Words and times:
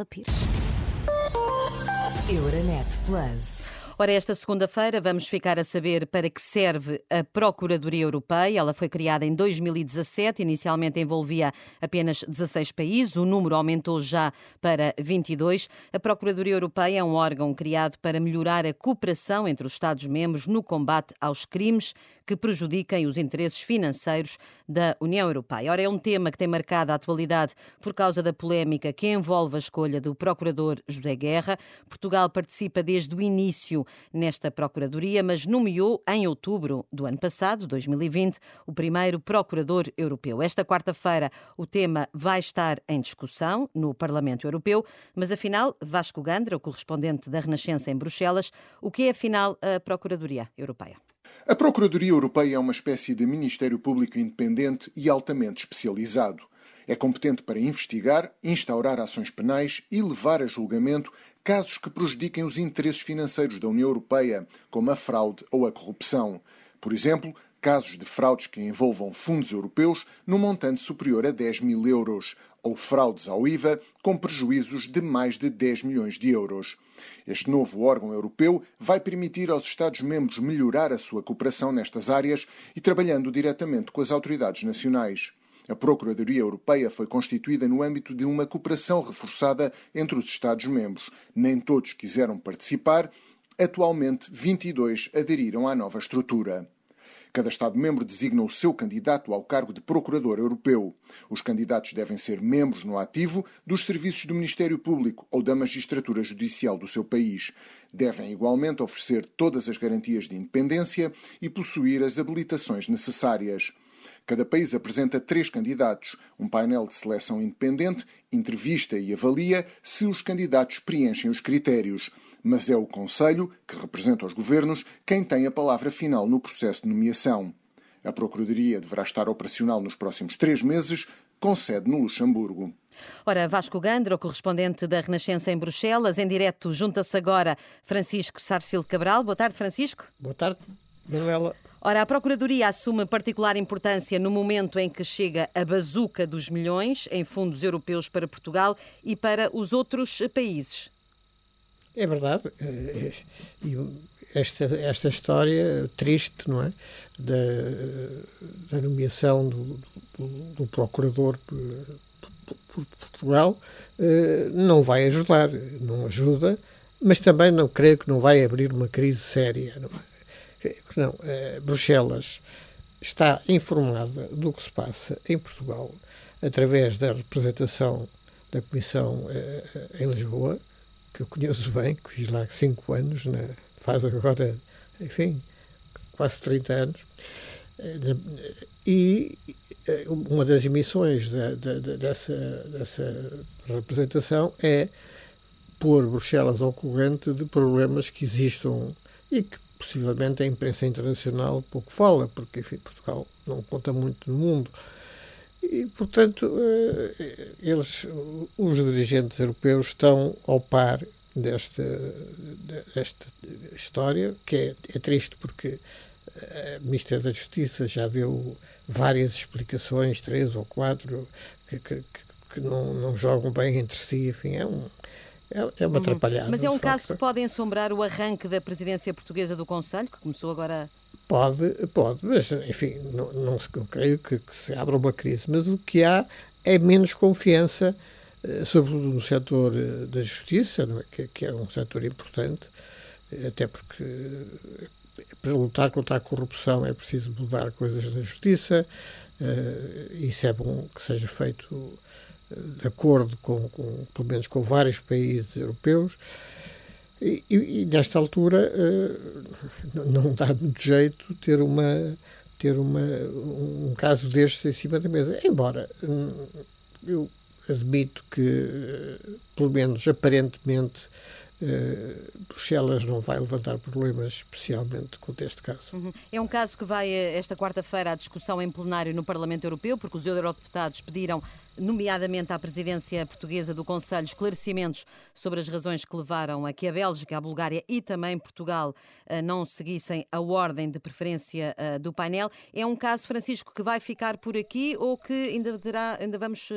Carla 0.00 0.04
Pires. 0.06 0.34
Euronet 2.28 2.98
Plus. 3.06 3.66
Ora, 3.98 4.12
esta 4.12 4.34
segunda-feira 4.34 4.98
vamos 4.98 5.28
ficar 5.28 5.58
a 5.58 5.64
saber 5.64 6.06
para 6.06 6.30
que 6.30 6.40
serve 6.40 7.02
a 7.10 7.22
Procuradoria 7.22 8.04
Europeia. 8.04 8.60
Ela 8.60 8.72
foi 8.72 8.88
criada 8.88 9.26
em 9.26 9.34
2017, 9.34 10.40
inicialmente 10.40 10.98
envolvia 10.98 11.52
apenas 11.82 12.24
16 12.26 12.72
países, 12.72 13.16
o 13.16 13.26
número 13.26 13.54
aumentou 13.54 14.00
já 14.00 14.32
para 14.58 14.94
22. 14.98 15.68
A 15.92 16.00
Procuradoria 16.00 16.54
Europeia 16.54 17.00
é 17.00 17.04
um 17.04 17.12
órgão 17.12 17.52
criado 17.52 17.98
para 17.98 18.18
melhorar 18.18 18.64
a 18.64 18.72
cooperação 18.72 19.46
entre 19.46 19.66
os 19.66 19.74
Estados-membros 19.74 20.46
no 20.46 20.62
combate 20.62 21.12
aos 21.20 21.44
crimes 21.44 21.92
que 22.30 22.36
prejudiquem 22.36 23.08
os 23.08 23.16
interesses 23.16 23.60
financeiros 23.60 24.38
da 24.68 24.94
União 25.00 25.26
Europeia. 25.26 25.72
Ora, 25.72 25.82
é 25.82 25.88
um 25.88 25.98
tema 25.98 26.30
que 26.30 26.38
tem 26.38 26.46
marcado 26.46 26.92
a 26.92 26.94
atualidade 26.94 27.54
por 27.80 27.92
causa 27.92 28.22
da 28.22 28.32
polémica 28.32 28.92
que 28.92 29.08
envolve 29.08 29.56
a 29.56 29.58
escolha 29.58 30.00
do 30.00 30.14
Procurador 30.14 30.76
José 30.86 31.16
Guerra. 31.16 31.58
Portugal 31.88 32.30
participa 32.30 32.84
desde 32.84 33.16
o 33.16 33.20
início 33.20 33.84
nesta 34.14 34.48
Procuradoria, 34.48 35.24
mas 35.24 35.44
nomeou 35.44 36.00
em 36.08 36.28
outubro 36.28 36.86
do 36.92 37.04
ano 37.04 37.18
passado, 37.18 37.66
2020, 37.66 38.38
o 38.64 38.72
primeiro 38.72 39.18
Procurador 39.18 39.86
Europeu. 39.98 40.40
Esta 40.40 40.64
quarta-feira 40.64 41.32
o 41.56 41.66
tema 41.66 42.08
vai 42.14 42.38
estar 42.38 42.80
em 42.88 43.00
discussão 43.00 43.68
no 43.74 43.92
Parlamento 43.92 44.46
Europeu, 44.46 44.84
mas 45.16 45.32
afinal, 45.32 45.76
Vasco 45.82 46.22
Gandra, 46.22 46.56
o 46.56 46.60
correspondente 46.60 47.28
da 47.28 47.40
Renascença 47.40 47.90
em 47.90 47.96
Bruxelas, 47.96 48.52
o 48.80 48.88
que 48.88 49.08
é 49.08 49.10
afinal 49.10 49.58
a 49.60 49.80
Procuradoria 49.80 50.48
Europeia? 50.56 51.09
A 51.50 51.56
Procuradoria 51.56 52.10
Europeia 52.10 52.54
é 52.54 52.58
uma 52.60 52.70
espécie 52.70 53.12
de 53.12 53.26
Ministério 53.26 53.76
Público 53.76 54.16
independente 54.16 54.88
e 54.94 55.10
altamente 55.10 55.64
especializado. 55.64 56.44
É 56.86 56.94
competente 56.94 57.42
para 57.42 57.58
investigar, 57.58 58.32
instaurar 58.40 59.00
ações 59.00 59.30
penais 59.30 59.82
e 59.90 60.00
levar 60.00 60.42
a 60.42 60.46
julgamento 60.46 61.12
casos 61.42 61.76
que 61.76 61.90
prejudiquem 61.90 62.44
os 62.44 62.56
interesses 62.56 63.00
financeiros 63.00 63.58
da 63.58 63.66
União 63.66 63.88
Europeia, 63.88 64.46
como 64.70 64.92
a 64.92 64.94
fraude 64.94 65.44
ou 65.50 65.66
a 65.66 65.72
corrupção. 65.72 66.40
Por 66.80 66.92
exemplo, 66.92 67.34
casos 67.60 67.98
de 67.98 68.04
fraudes 68.04 68.46
que 68.46 68.60
envolvam 68.60 69.12
fundos 69.12 69.52
europeus 69.52 70.06
num 70.26 70.38
montante 70.38 70.80
superior 70.80 71.26
a 71.26 71.30
10 71.30 71.60
mil 71.60 71.86
euros, 71.86 72.36
ou 72.62 72.76
fraudes 72.76 73.28
ao 73.28 73.46
IVA 73.46 73.80
com 74.02 74.16
prejuízos 74.16 74.88
de 74.88 75.00
mais 75.00 75.38
de 75.38 75.50
10 75.50 75.84
milhões 75.84 76.18
de 76.18 76.30
euros. 76.30 76.76
Este 77.26 77.50
novo 77.50 77.82
órgão 77.82 78.12
europeu 78.12 78.62
vai 78.78 79.00
permitir 79.00 79.50
aos 79.50 79.64
Estados-membros 79.64 80.38
melhorar 80.38 80.92
a 80.92 80.98
sua 80.98 81.22
cooperação 81.22 81.72
nestas 81.72 82.10
áreas 82.10 82.46
e 82.74 82.80
trabalhando 82.80 83.32
diretamente 83.32 83.90
com 83.90 84.00
as 84.00 84.10
autoridades 84.10 84.62
nacionais. 84.62 85.32
A 85.68 85.76
Procuradoria 85.76 86.40
Europeia 86.40 86.90
foi 86.90 87.06
constituída 87.06 87.68
no 87.68 87.82
âmbito 87.82 88.14
de 88.14 88.24
uma 88.24 88.46
cooperação 88.46 89.02
reforçada 89.02 89.72
entre 89.94 90.18
os 90.18 90.24
Estados-membros. 90.24 91.10
Nem 91.34 91.60
todos 91.60 91.92
quiseram 91.92 92.36
participar. 92.36 93.10
Atualmente, 93.58 94.28
22 94.32 95.10
aderiram 95.14 95.68
à 95.68 95.74
nova 95.74 95.98
estrutura. 95.98 96.68
Cada 97.32 97.48
Estado-membro 97.48 98.04
designa 98.04 98.42
o 98.42 98.50
seu 98.50 98.74
candidato 98.74 99.32
ao 99.32 99.42
cargo 99.42 99.72
de 99.72 99.80
Procurador 99.80 100.38
Europeu. 100.38 100.94
Os 101.28 101.40
candidatos 101.40 101.92
devem 101.92 102.18
ser 102.18 102.40
membros 102.40 102.84
no 102.84 102.98
ativo 102.98 103.44
dos 103.66 103.84
serviços 103.84 104.26
do 104.26 104.34
Ministério 104.34 104.78
Público 104.78 105.26
ou 105.30 105.42
da 105.42 105.54
magistratura 105.54 106.22
judicial 106.24 106.76
do 106.76 106.88
seu 106.88 107.04
país. 107.04 107.52
Devem 107.92 108.32
igualmente 108.32 108.82
oferecer 108.82 109.26
todas 109.36 109.68
as 109.68 109.76
garantias 109.76 110.28
de 110.28 110.36
independência 110.36 111.12
e 111.40 111.48
possuir 111.48 112.02
as 112.02 112.18
habilitações 112.18 112.88
necessárias. 112.88 113.72
Cada 114.26 114.44
país 114.44 114.74
apresenta 114.74 115.20
três 115.20 115.50
candidatos. 115.50 116.16
Um 116.38 116.48
painel 116.48 116.86
de 116.86 116.94
seleção 116.94 117.42
independente 117.42 118.04
entrevista 118.32 118.98
e 118.98 119.12
avalia 119.12 119.66
se 119.82 120.06
os 120.06 120.22
candidatos 120.22 120.78
preenchem 120.78 121.30
os 121.30 121.40
critérios. 121.40 122.10
Mas 122.42 122.70
é 122.70 122.76
o 122.76 122.86
Conselho, 122.86 123.50
que 123.66 123.76
representa 123.76 124.26
os 124.26 124.32
governos, 124.32 124.84
quem 125.04 125.24
tem 125.24 125.46
a 125.46 125.50
palavra 125.50 125.90
final 125.90 126.26
no 126.26 126.40
processo 126.40 126.82
de 126.82 126.88
nomeação. 126.88 127.54
A 128.02 128.12
Procuradoria 128.12 128.80
deverá 128.80 129.02
estar 129.02 129.28
operacional 129.28 129.80
nos 129.80 129.94
próximos 129.94 130.36
três 130.36 130.62
meses, 130.62 131.06
com 131.38 131.54
sede 131.54 131.90
no 131.90 131.98
Luxemburgo. 131.98 132.72
Ora, 133.24 133.48
Vasco 133.48 133.80
Gandra, 133.80 134.14
o 134.14 134.18
correspondente 134.18 134.86
da 134.86 135.00
Renascença 135.00 135.50
em 135.50 135.56
Bruxelas, 135.56 136.18
em 136.18 136.26
direto, 136.26 136.72
junta-se 136.72 137.16
agora 137.16 137.56
Francisco 137.82 138.40
Sarcil 138.40 138.84
Cabral. 138.84 139.22
Boa 139.22 139.36
tarde, 139.36 139.56
Francisco. 139.56 140.04
Boa 140.18 140.34
tarde, 140.34 140.58
Manuela. 141.08 141.54
Ora, 141.82 142.02
a 142.02 142.06
Procuradoria 142.06 142.68
assume 142.68 143.06
particular 143.06 143.56
importância 143.56 144.18
no 144.18 144.30
momento 144.30 144.78
em 144.78 144.88
que 144.88 145.02
chega 145.02 145.48
a 145.54 145.64
bazuca 145.64 146.26
dos 146.26 146.50
milhões 146.50 147.08
em 147.10 147.24
fundos 147.24 147.62
europeus 147.62 148.06
para 148.06 148.28
Portugal 148.28 148.76
e 149.02 149.16
para 149.16 149.48
os 149.54 149.72
outros 149.72 150.20
países. 150.34 150.90
É 151.96 152.06
verdade. 152.06 152.50
Eh, 152.60 153.12
esta, 154.34 154.64
esta 154.64 155.08
história 155.08 155.90
triste, 155.96 156.48
não 156.48 156.62
é? 156.62 156.72
Da, 157.18 157.34
da 158.70 158.80
nomeação 158.80 159.48
do, 159.48 159.78
do, 160.16 160.26
do 160.54 160.66
procurador 160.68 161.36
por, 161.46 161.58
por 162.68 162.86
Portugal 162.86 163.58
eh, 163.98 164.48
não 164.52 164.82
vai 164.82 165.06
ajudar, 165.06 165.48
não 165.80 166.06
ajuda, 166.06 166.58
mas 167.02 167.18
também 167.18 167.50
não 167.50 167.68
creio 167.68 167.98
que 167.98 168.08
não 168.08 168.20
vai 168.20 168.44
abrir 168.44 168.72
uma 168.72 168.88
crise 168.88 169.18
séria. 169.18 169.74
Não 169.80 169.90
é? 170.64 170.76
não, 170.96 171.14
eh, 171.24 171.60
Bruxelas 171.60 172.40
está 173.00 173.40
informada 173.48 174.28
do 174.30 174.52
que 174.52 174.62
se 174.62 174.70
passa 174.70 175.18
em 175.28 175.38
Portugal 175.38 175.90
através 176.40 176.98
da 176.98 177.12
representação 177.12 178.08
da 178.52 178.60
Comissão 178.62 179.26
em 179.98 180.06
Lisboa, 180.06 180.58
que 181.12 181.22
eu 181.22 181.26
conheço 181.26 181.70
bem, 181.70 181.94
que 181.94 182.10
fiz 182.10 182.28
lá 182.28 182.46
cinco 182.48 182.92
anos, 182.92 183.26
né, 183.26 183.50
faz 183.76 184.04
agora, 184.04 184.56
enfim, 185.00 185.40
quase 186.12 186.40
30 186.40 186.72
anos. 186.72 187.06
Eh, 187.78 188.16
e 188.86 189.38
uma 190.06 190.44
das 190.44 190.64
emissões 190.64 191.30
dessa, 191.98 192.36
dessa 192.68 193.46
representação 193.66 194.52
é 194.62 194.88
pôr 195.78 196.06
Bruxelas 196.06 196.60
ao 196.60 196.72
corrente 196.72 197.32
de 197.32 197.44
problemas 197.46 198.10
que 198.10 198.24
existam 198.24 198.94
e 199.30 199.42
que 199.42 199.58
possivelmente 199.78 200.42
a 200.42 200.46
imprensa 200.46 200.86
internacional 200.86 201.62
pouco 201.70 201.90
fala, 201.90 202.28
porque 202.28 202.60
enfim, 202.60 202.76
Portugal 202.78 203.26
não 203.46 203.62
conta 203.62 203.92
muito 203.92 204.30
no 204.30 204.36
mundo. 204.38 204.70
E, 205.62 205.86
portanto, 205.86 206.50
eh, 206.58 207.52
eles, 207.62 208.06
os 208.56 208.76
dirigentes 208.76 209.38
europeus 209.38 209.88
estão 209.88 210.34
ao 210.46 210.60
par 210.60 211.04
desta, 211.34 211.82
desta 212.94 213.26
história, 213.74 214.34
que 214.46 214.56
é, 214.56 214.74
é 214.94 214.98
triste 214.98 215.36
porque 215.36 215.78
a 216.36 216.78
Ministra 216.80 217.20
da 217.20 217.30
Justiça 217.30 217.86
já 217.86 218.08
deu 218.08 218.56
várias 218.88 219.34
explicações, 219.34 220.20
três 220.20 220.56
ou 220.56 220.64
quatro, 220.64 221.28
que, 221.68 221.78
que, 221.78 222.02
que 222.52 222.60
não, 222.60 222.94
não 222.94 223.16
jogam 223.16 223.50
bem 223.50 223.78
entre 223.78 223.96
si, 223.96 224.28
enfim, 224.28 224.56
é 224.56 224.66
um, 224.66 224.84
é, 225.50 225.58
é 225.82 225.86
uma 225.86 225.96
uhum. 225.96 226.02
atrapalhada. 226.02 226.50
Mas 226.50 226.64
é 226.64 226.70
um 226.70 226.78
caso 226.78 227.08
que 227.08 227.14
pode 227.14 227.40
ensombrar 227.40 227.92
o 227.92 228.02
arranque 228.02 228.48
da 228.48 228.60
presidência 228.60 229.12
portuguesa 229.12 229.54
do 229.54 229.66
Conselho, 229.66 230.08
que 230.08 230.18
começou 230.18 230.50
agora. 230.50 230.88
Pode, 231.30 231.86
pode, 231.94 232.26
mas 232.26 232.50
enfim, 232.50 232.98
não, 233.12 233.32
não 233.32 233.56
eu 233.76 233.86
creio 233.88 234.18
que, 234.18 234.36
que, 234.40 234.56
se 234.56 234.72
abra 234.72 234.96
uma 234.96 235.12
crise. 235.12 235.48
Mas 235.48 235.68
o 235.68 235.78
que 235.78 236.02
há 236.02 236.26
é 236.64 236.76
menos 236.76 237.14
confiança, 237.14 237.94
eh, 238.42 238.64
sobretudo 238.64 239.10
no 239.10 239.20
setor 239.20 239.72
eh, 239.76 240.06
da 240.06 240.20
justiça, 240.22 240.82
é? 240.82 241.04
Que, 241.08 241.28
que, 241.28 241.46
é 241.46 241.54
um 241.54 241.70
setor 241.70 242.02
importante, 242.02 242.68
eh, 243.30 243.46
até 243.46 243.68
porque 243.68 244.04
para 245.40 245.52
lutar 245.52 245.92
contra 245.92 246.16
a 246.16 246.20
corrupção 246.20 246.84
é 246.84 246.92
preciso 246.92 247.32
mudar 247.38 247.70
coisas 247.70 248.12
na 248.12 248.22
justiça, 248.22 248.84
isso 250.14 250.48
é 250.48 250.52
bom 250.52 250.88
que 250.92 251.00
seja 251.00 251.28
feito 251.28 251.92
de 252.50 252.88
acordo 252.88 253.36
com, 253.40 253.68
com, 253.68 254.04
pelo 254.12 254.28
menos 254.28 254.48
com 254.48 254.62
vários 254.62 254.98
países 254.98 255.56
europeus, 255.56 256.18
e, 257.20 257.44
e, 257.50 257.84
nesta 257.86 258.18
altura 258.18 258.72
uh, 258.74 260.04
não 260.06 260.32
dá 260.34 260.46
muito 260.54 260.80
jeito 260.80 261.34
ter 261.34 261.60
uma 261.60 262.16
ter 262.58 262.78
uma, 262.78 263.00
um 263.00 263.94
caso 263.96 264.28
destes 264.28 264.66
em 264.66 264.72
cima 264.72 265.00
da 265.00 265.08
mesa. 265.08 265.40
Embora 265.42 265.88
hum, 266.02 266.46
eu 267.06 267.28
admito 267.68 268.22
que, 268.30 268.40
eh, 268.42 269.30
pelo 269.56 269.70
menos 269.70 270.06
aparentemente, 270.06 271.08
Uh, 271.62 272.16
Bruxelas 272.48 273.04
não 273.04 273.20
vai 273.20 273.38
levantar 273.38 273.76
problemas 273.76 274.28
especialmente 274.28 275.18
a 275.20 275.44
este 275.44 275.62
caso. 275.62 275.94
Uhum. 275.94 276.10
É 276.32 276.40
um 276.40 276.48
caso 276.48 276.78
que 276.78 276.86
vai 276.86 277.12
esta 277.12 277.54
quarta-feira 277.54 278.12
à 278.12 278.14
discussão 278.14 278.62
em 278.62 278.70
plenário 278.70 279.12
no 279.12 279.22
Parlamento 279.22 279.64
Europeu, 279.64 279.98
porque 279.98 280.16
os 280.16 280.24
eurodeputados 280.24 281.02
pediram 281.02 281.42
nomeadamente 281.80 282.52
à 282.52 282.58
presidência 282.58 283.24
portuguesa 283.24 283.72
do 283.72 283.84
Conselho, 283.84 284.24
esclarecimentos 284.24 285.06
sobre 285.34 285.60
as 285.60 285.68
razões 285.68 286.04
que 286.04 286.14
levaram 286.14 286.66
a 286.66 286.72
que 286.72 286.86
a 286.86 286.92
Bélgica, 286.92 287.36
a 287.36 287.40
Bulgária 287.40 287.82
e 287.88 288.02
também 288.02 288.38
Portugal 288.38 288.94
eh, 289.26 289.40
não 289.40 289.64
seguissem 289.64 290.26
a 290.30 290.40
ordem 290.40 290.90
de 290.90 291.00
preferência 291.00 291.74
eh, 291.76 291.98
do 291.98 292.12
painel. 292.12 292.50
É 292.72 292.84
um 292.84 292.94
caso, 292.94 293.26
Francisco, 293.26 293.72
que 293.74 293.82
vai 293.82 293.98
ficar 293.98 294.36
por 294.36 294.56
aqui 294.56 294.96
ou 294.98 295.16
que 295.16 295.32
ainda, 295.32 295.78
terá, 295.78 296.18
ainda 296.20 296.38
vamos 296.38 296.68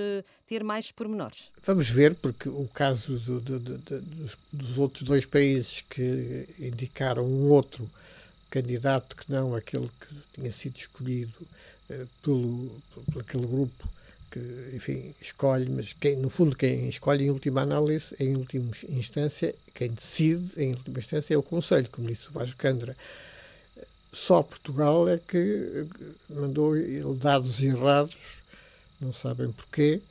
ter 0.48 0.64
mais 0.64 0.92
pormenores? 0.92 1.52
Vamos 1.64 1.90
ver, 1.90 2.16
porque 2.16 2.48
o 2.48 2.68
caso 2.74 3.18
do, 3.20 3.40
do, 3.40 3.60
do, 3.60 3.78
dos, 4.02 4.38
dos 4.52 4.78
outros 4.78 5.04
dois 5.04 5.26
países 5.26 5.82
que 5.82 6.48
indicaram 6.60 7.26
um 7.26 7.50
outro 7.50 7.90
candidato 8.50 9.16
que 9.16 9.32
não 9.32 9.56
aquele 9.56 9.90
que 10.00 10.16
tinha 10.34 10.52
sido 10.52 10.78
escolhido 10.78 11.34
uh, 11.90 12.08
pelo, 12.22 12.82
por 13.12 13.22
aquele 13.22 13.48
grupo 13.48 13.88
que, 14.34 14.76
enfim, 14.76 15.14
escolhe, 15.22 15.70
mas 15.70 15.94
quem, 15.94 16.16
no 16.16 16.28
fundo 16.28 16.56
quem 16.56 16.90
escolhe 16.90 17.26
em 17.26 17.30
última 17.30 17.62
análise, 17.62 18.16
em 18.20 18.36
última 18.36 18.72
instância, 18.90 19.54
quem 19.76 19.92
decide 19.92 20.52
em 20.58 20.74
última 20.74 20.98
instância 20.98 21.36
é 21.36 21.38
o 21.38 21.44
Conselho, 21.44 21.88
como 21.92 22.08
disse 22.08 22.30
o 22.30 22.32
Vasco 22.32 22.58
Candra. 22.58 22.98
Só 24.12 24.42
Portugal 24.42 25.08
é 25.08 25.20
que 25.20 25.86
mandou 26.28 26.74
dados 27.16 27.62
errados, 27.62 28.42
não 29.00 29.14
sabem 29.14 29.52
porquê, 29.52 30.02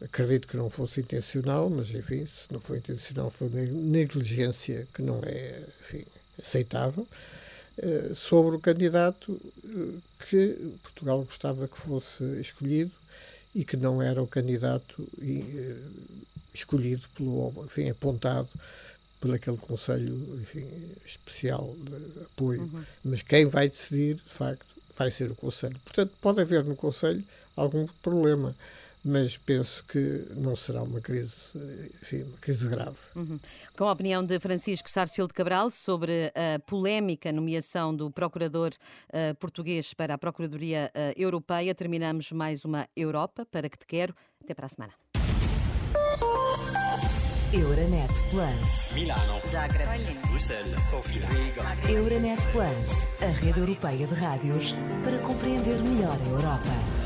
acredito 0.00 0.48
que 0.48 0.56
não 0.56 0.68
fosse 0.68 1.00
intencional, 1.00 1.70
mas 1.70 1.92
enfim, 1.92 2.26
se 2.26 2.52
não 2.52 2.60
foi 2.60 2.78
intencional 2.78 3.30
foi 3.30 3.46
uma 3.46 3.60
negligência 3.60 4.88
que 4.92 5.00
não 5.00 5.20
é 5.24 5.60
enfim, 5.80 6.04
aceitável. 6.36 7.06
Eh, 7.78 8.12
sobre 8.14 8.56
o 8.56 8.60
candidato 8.60 9.40
eh, 9.64 9.98
que 10.28 10.76
Portugal 10.82 11.22
gostava 11.22 11.68
que 11.68 11.78
fosse 11.78 12.24
escolhido 12.40 12.92
e 13.54 13.64
que 13.64 13.76
não 13.76 14.00
era 14.00 14.22
o 14.22 14.26
candidato 14.26 15.08
eh, 15.20 15.76
escolhido 16.54 17.08
pelo, 17.14 17.52
enfim, 17.64 17.90
apontado 17.90 18.48
por 19.20 19.32
aquele 19.34 19.58
Conselho 19.58 20.40
enfim, 20.40 20.66
especial 21.04 21.74
de 21.78 22.22
apoio. 22.24 22.62
Uhum. 22.62 22.84
Mas 23.04 23.22
quem 23.22 23.46
vai 23.46 23.68
decidir, 23.68 24.16
de 24.16 24.32
facto, 24.32 24.66
vai 24.96 25.10
ser 25.10 25.30
o 25.30 25.34
Conselho. 25.34 25.78
Portanto, 25.84 26.12
pode 26.20 26.40
haver 26.40 26.64
no 26.64 26.76
Conselho 26.76 27.24
algum 27.56 27.86
problema 28.02 28.54
mas 29.04 29.36
penso 29.36 29.84
que 29.84 30.26
não 30.36 30.54
será 30.54 30.82
uma 30.82 31.00
crise, 31.00 31.52
enfim, 32.02 32.22
uma 32.22 32.38
crise 32.38 32.68
grave. 32.68 32.96
Uhum. 33.14 33.38
Com 33.76 33.84
a 33.84 33.92
opinião 33.92 34.24
de 34.24 34.38
Francisco 34.38 34.90
Sarsfield 34.90 35.32
Cabral 35.32 35.70
sobre 35.70 36.32
a 36.34 36.58
polémica 36.58 37.32
nomeação 37.32 37.94
do 37.94 38.10
procurador 38.10 38.70
uh, 39.08 39.34
português 39.36 39.94
para 39.94 40.14
a 40.14 40.18
Procuradoria 40.18 40.90
uh, 40.94 41.20
Europeia, 41.20 41.74
terminamos 41.74 42.32
mais 42.32 42.64
uma 42.64 42.86
Europa 42.96 43.46
para 43.46 43.68
que 43.68 43.78
te 43.78 43.86
quero. 43.86 44.14
Até 44.42 44.54
para 44.54 44.66
a 44.66 44.68
semana. 44.68 44.92
Euronet 47.52 48.12
Plus. 48.30 48.92
Milano. 48.94 49.40
Zagreb. 49.50 49.88
Bruxelas. 50.28 50.84
Sofia. 50.84 51.26
Riga. 51.26 51.62
Euronet 51.90 52.40
Plus, 52.52 53.06
a 53.20 53.26
rede 53.26 53.58
europeia 53.58 54.06
de 54.06 54.14
rádios 54.14 54.72
para 55.02 55.18
compreender 55.18 55.82
melhor 55.82 56.16
a 56.16 56.28
Europa. 56.28 56.99